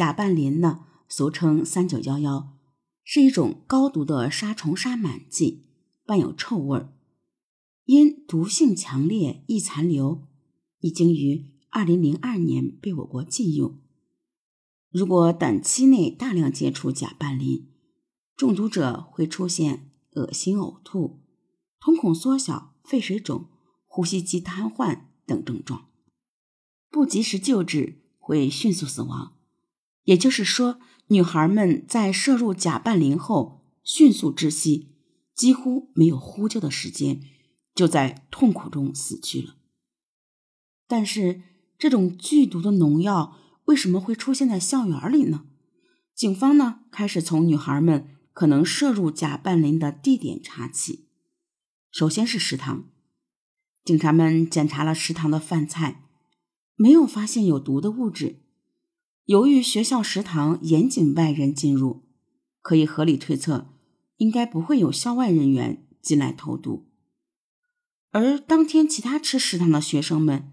[0.00, 2.56] 甲拌磷呢，俗称三九幺幺，
[3.04, 5.66] 是一种高毒的杀虫杀螨剂，
[6.06, 6.94] 伴有臭味儿，
[7.84, 10.26] 因毒性强烈易残留，
[10.78, 13.78] 已经于二零零二年被我国禁用。
[14.90, 17.68] 如果短期内大量接触甲拌磷，
[18.34, 21.20] 中毒者会出现恶心、呕吐、
[21.78, 23.50] 瞳孔缩小、肺水肿、
[23.86, 25.90] 呼吸机瘫痪等症状。
[26.88, 29.36] 不及时救治，会迅速死亡。
[30.04, 34.94] 也就是说，女孩们在摄入甲拌磷后迅速窒息，
[35.34, 37.22] 几乎没有呼救的时间，
[37.74, 39.56] 就在痛苦中死去了。
[40.86, 41.42] 但是，
[41.78, 43.36] 这种剧毒的农药。
[43.66, 45.44] 为什么会出现在校园里呢？
[46.12, 51.06] 警方呢开始从女孩们可能摄入甲拌磷的地点查起。
[51.92, 52.86] 首先是食堂，
[53.84, 56.02] 警察们检查了食堂的饭菜，
[56.74, 58.40] 没有发现有毒的物质。
[59.30, 62.02] 由于学校食堂严禁外人进入，
[62.62, 63.68] 可以合理推测，
[64.16, 66.88] 应该不会有校外人员进来投毒。
[68.10, 70.50] 而当天其他吃食堂的学生们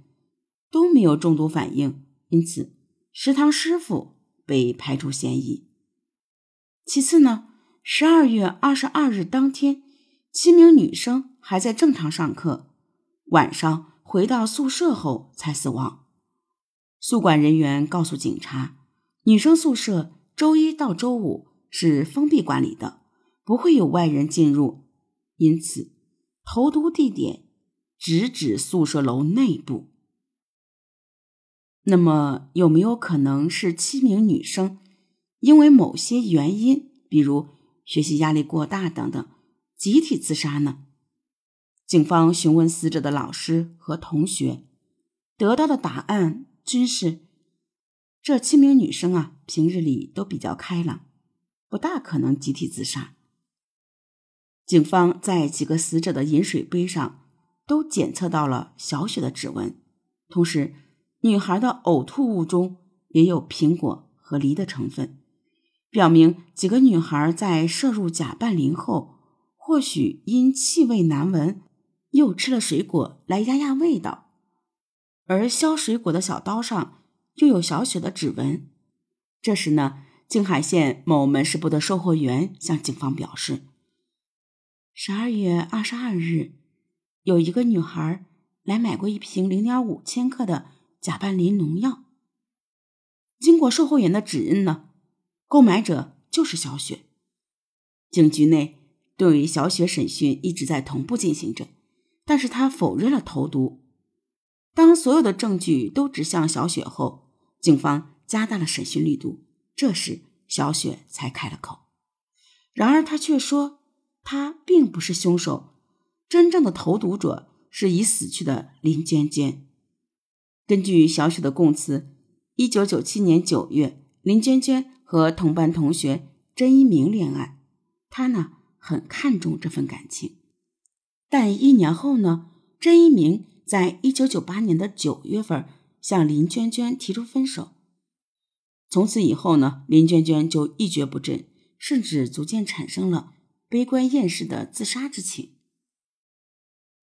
[0.69, 2.75] 都没有中毒反应，因此。
[3.11, 5.67] 食堂师傅被排除嫌疑。
[6.85, 7.47] 其次呢，
[7.81, 9.81] 十二月二十二日当天，
[10.31, 12.69] 七名女生还在正常上课，
[13.29, 16.06] 晚上回到宿舍后才死亡。
[17.09, 18.75] 宿管人员告诉警察，
[19.23, 22.99] 女生宿舍周一到周五是封闭管理的，
[23.45, 24.83] 不会有外人进入，
[25.37, 25.93] 因此
[26.43, 27.45] 投毒地点
[27.97, 29.85] 直指宿舍楼内部。
[31.83, 34.77] 那么有没有可能是七名女生
[35.39, 37.47] 因为某些原因，比如
[37.85, 39.25] 学习压力过大等等，
[39.77, 40.79] 集体自杀呢？
[41.85, 44.65] 警方询问死者的老师和同学，
[45.37, 47.19] 得到的答案均是：
[48.21, 51.05] 这七名女生啊，平日里都比较开朗，
[51.69, 53.13] 不大可能集体自杀。
[54.65, 57.21] 警方在几个死者的饮水杯上
[57.65, 59.79] 都检测到了小雪的指纹，
[60.27, 60.73] 同时。
[61.21, 65.17] 女孩的呕吐物中也有苹果和梨的成分，
[65.89, 69.15] 表明几个女孩在摄入甲拌磷后，
[69.55, 71.63] 或许因气味难闻，
[72.11, 74.26] 又吃了水果来压压味道。
[75.27, 77.03] 而削水果的小刀上
[77.35, 78.67] 又有小雪的指纹。
[79.41, 83.61] 这时呢，静海县某门市部的售货员向警方表示：
[84.93, 86.53] 十二月二十二日，
[87.23, 88.25] 有一个女孩
[88.63, 90.71] 来买过一瓶零点五千克的。
[90.99, 92.03] 甲拌磷农药。
[93.39, 94.89] 经过售货员的指认呢，
[95.47, 97.01] 购买者就是小雪。
[98.09, 98.79] 警局内
[99.15, 101.67] 对于小雪审讯一直在同步进行着，
[102.25, 103.86] 但是她否认了投毒。
[104.77, 109.43] 当所有的证据都指向小雪后，警方加大了审讯力度。
[109.75, 111.79] 这时，小雪才开了口。
[112.73, 113.79] 然而，她却说
[114.23, 115.73] 他并不是凶手，
[116.29, 119.65] 真正的投毒者是已死去的林娟娟。
[120.67, 122.15] 根据小雪的供词，
[122.53, 127.57] 一九九七年九月，林娟娟和同班同学甄一鸣恋爱，
[128.11, 130.35] 她呢很看重这份感情。
[131.31, 135.65] 但一年后呢，甄一鸣在一九九八年的九月份
[136.01, 137.71] 向林娟娟提出分手。
[138.89, 141.45] 从此以后呢，林娟娟就一蹶不振，
[141.77, 143.33] 甚至逐渐产生了
[143.67, 145.51] 悲观厌世的自杀之情。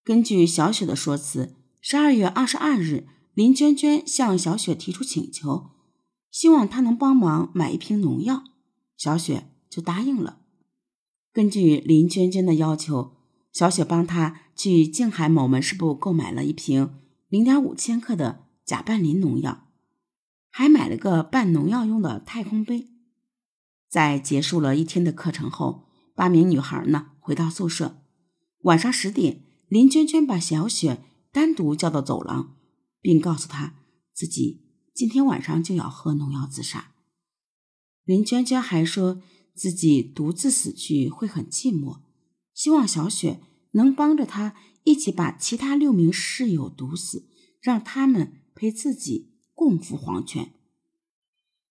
[0.03, 3.07] 根据小雪的说辞，十二月二十二日。
[3.35, 5.71] 林娟娟向小雪提出请求，
[6.31, 8.45] 希望她能帮忙买一瓶农药，
[8.97, 10.39] 小雪就答应了。
[11.33, 13.14] 根据林娟娟的要求，
[13.55, 19.69] 小雪帮他去静海某门市部购买了一瓶零点五千克的甲拌磷农药，
[20.51, 22.89] 还买了个拌农药用的太空杯。
[23.89, 28.03] 在结束了一天的课程后，八名女孩呢回到宿舍。
[28.65, 32.51] 晚上十点，林娟娟把小雪单独叫到走廊。
[33.05, 33.75] 并告诉他
[34.15, 34.63] 自己
[34.95, 36.95] 今天晚上就要喝农药自杀。
[38.05, 39.21] 林娟娟还说
[39.55, 41.99] 自己独自死去会很寂寞，
[42.55, 43.43] 希望小雪
[43.75, 47.29] 能帮着他一起把其他六名室友毒死，
[47.61, 50.53] 让他们陪自己共赴黄泉。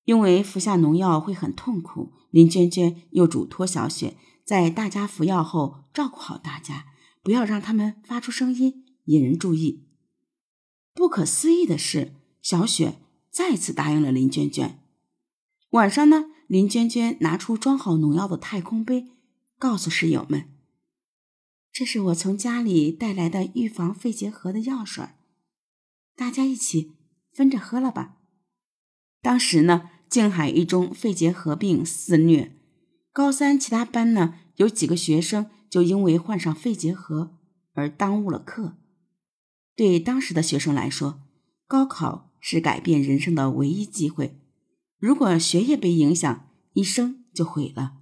[0.05, 6.87] 因为服下农药会很痛苦，林娟娟又嘱托小雪在大家服药后照顾好大家，
[7.21, 9.85] 不要让他们发出声音引人注意。
[10.93, 12.99] 不可思议的是，小雪
[13.31, 14.79] 再次答应了林娟娟。
[15.71, 19.07] 晚上呢，林娟娟拿出装好农药的太空杯，
[19.57, 20.49] 告诉室友们
[21.73, 25.03] ：“这是我从家里带来的预防肺结核的药水，
[26.15, 26.91] 大家一起
[27.33, 28.19] 分着喝了吧。”
[29.23, 32.55] 当时呢，静海一中肺结核病肆虐，
[33.11, 37.39] 高三其他班呢有几个学生就因为患上肺结核
[37.73, 38.77] 而耽误了课。
[39.75, 41.23] 对当时的学生来说，
[41.65, 44.39] 高考是改变人生的唯一机会，
[44.99, 47.93] 如果学业被影响，一生就毁了。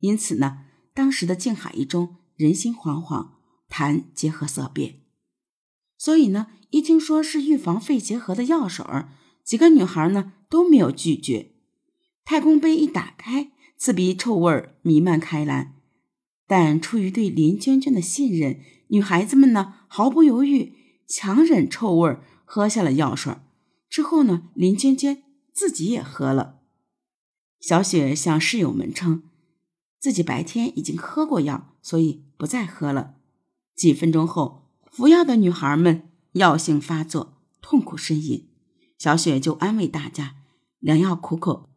[0.00, 3.28] 因此呢，当时的静海一中人心惶惶，
[3.68, 5.00] 谈结核色变。
[5.96, 9.10] 所以呢，一听说是预防肺结核的药水儿，
[9.42, 11.52] 几个女孩呢都没有拒绝。
[12.24, 15.74] 太空杯一打开，刺鼻臭味儿弥漫开来。
[16.46, 20.74] 但出于对林娟娟的信任，女孩子们呢毫不犹豫，
[21.06, 23.34] 强忍臭味儿喝下了药水。
[23.88, 25.22] 之后呢，林娟娟
[25.52, 26.60] 自己也喝了。
[27.60, 29.22] 小雪向室友们称，
[30.04, 33.14] 自己白天已经喝过药，所以不再喝了。
[33.74, 38.50] 几分钟后，服药的女孩们药性发作，痛苦呻吟。
[38.98, 40.36] 小雪就安慰大家，
[40.78, 41.70] 良药苦口。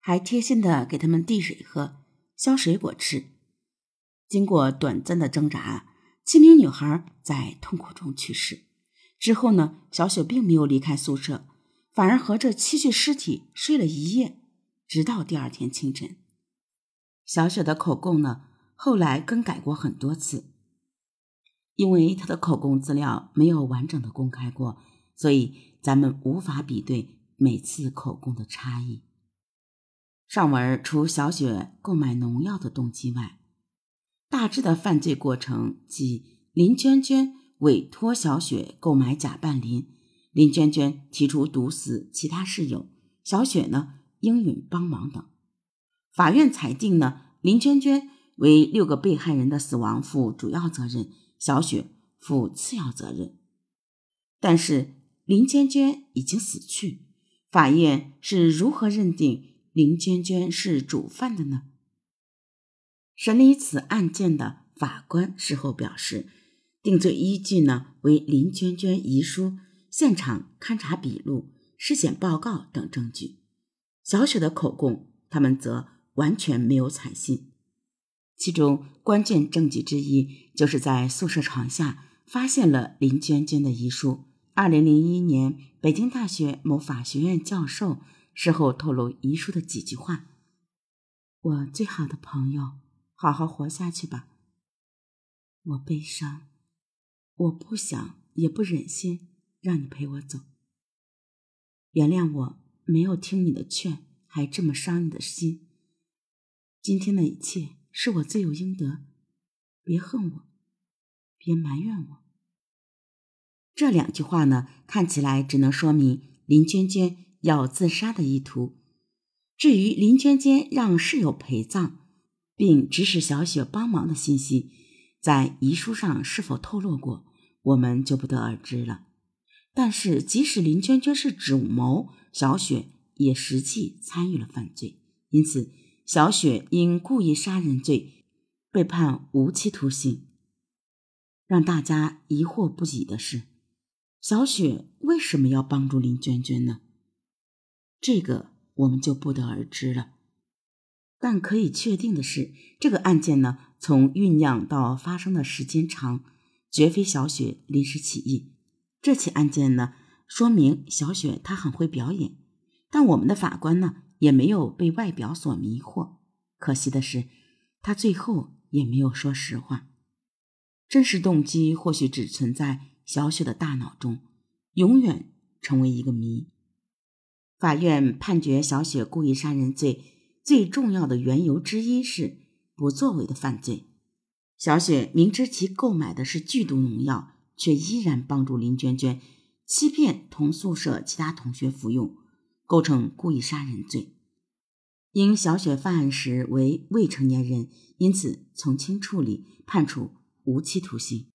[0.00, 1.94] 还贴心的给他们递水喝，
[2.36, 3.26] 削水果吃。
[4.28, 5.86] 经过短暂的挣扎，
[6.24, 8.64] 七名女孩在痛苦中去世。
[9.20, 11.46] 之后呢，小雪并没有离开宿舍，
[11.94, 14.40] 反而和这七具尸体睡了一夜，
[14.88, 16.16] 直到第二天清晨。
[17.30, 18.42] 小雪的口供呢，
[18.74, 20.46] 后来更改过很多次，
[21.76, 24.78] 因为她的口供资料没有完整的公开过，
[25.14, 29.04] 所以咱们无法比对每次口供的差异。
[30.26, 33.38] 上文除小雪购买农药的动机外，
[34.28, 39.86] 大致的犯罪过程即林娟娟委托小雪购买假半磷，
[40.32, 42.88] 林娟娟提出毒死其他室友，
[43.22, 45.24] 小雪呢应允帮忙等。
[46.12, 51.86] 法院裁定呢，林娟娟为六个被害人的死亡负主要责任，小雪
[52.18, 53.38] 负次要责任。
[54.40, 57.06] 但是林娟娟已经死去，
[57.50, 59.48] 法院是如何认定？
[59.72, 61.62] 林娟娟是主犯的呢？
[63.14, 66.26] 审理此案件的法官事后表示，
[66.82, 69.58] 定罪依据呢为林娟娟遗书、
[69.88, 73.36] 现场勘查笔录、尸检报告等证据。
[74.02, 77.52] 小雪的口供，他们则完全没有采信。
[78.36, 84.24] 其中关键证据之一，就是在宿舍床下发现了林娟娟的遗书。
[84.54, 87.98] 二零零一年，北京大学某法学院教授。
[88.32, 90.24] 事后透露遗书的几句话
[91.42, 92.78] ：“我最好的朋友，
[93.14, 94.28] 好好活下去吧。
[95.62, 96.46] 我悲伤，
[97.34, 99.28] 我不想也不忍心
[99.60, 100.38] 让你陪我走。
[101.90, 105.68] 原谅我没有听你的劝，还这么伤你的心。
[106.82, 109.04] 今天的一切是我罪有应得，
[109.84, 110.44] 别恨我，
[111.38, 112.18] 别埋怨我。”
[113.74, 117.26] 这两句话呢，看起来只能说明林娟娟。
[117.42, 118.76] 要自杀的意图。
[119.56, 121.96] 至于林娟娟让室友陪葬，
[122.54, 124.70] 并指使小雪帮忙的信息，
[125.22, 127.24] 在遗书上是否透露过，
[127.62, 129.06] 我们就不得而知了。
[129.72, 135.00] 但是，即使林娟娟是主谋，小雪也实际参与了犯罪，
[135.30, 135.72] 因此，
[136.12, 138.24] 小雪因故意杀人罪
[138.72, 140.26] 被判无期徒刑。
[141.46, 143.42] 让大家疑惑不已的是，
[144.20, 146.80] 小雪为什么要帮助林娟娟呢？
[148.00, 150.14] 这个我们就不得而知了，
[151.20, 156.24] 但可以确定的是，这个案件呢，从酝酿到发生的时间长，
[156.72, 158.56] 绝非小雪临时起意。
[159.00, 159.94] 这起案件呢，
[160.26, 162.34] 说明小雪她很会表演，
[162.90, 166.18] 但我们的法官呢，也没有被外表所迷惑。
[166.56, 167.28] 可惜的是，
[167.82, 169.88] 他最后也没有说实话，
[170.88, 174.20] 真实动机或许只存在小雪的大脑中，
[174.74, 176.48] 永远成为一个谜。
[177.58, 180.04] 法院判决小雪故意杀人罪
[180.42, 182.38] 最重要的缘由之一是
[182.74, 183.86] 不作为的犯罪。
[184.56, 189.20] 小雪明知其购买的是剧毒农药，却依然帮助林娟娟
[189.66, 192.16] 欺骗同宿舍其他同学服用，
[192.70, 194.14] 构成故意杀人罪。
[195.10, 200.12] 因小雪犯案时为未成年人，因此从轻处理，判处
[200.44, 201.26] 无期徒刑。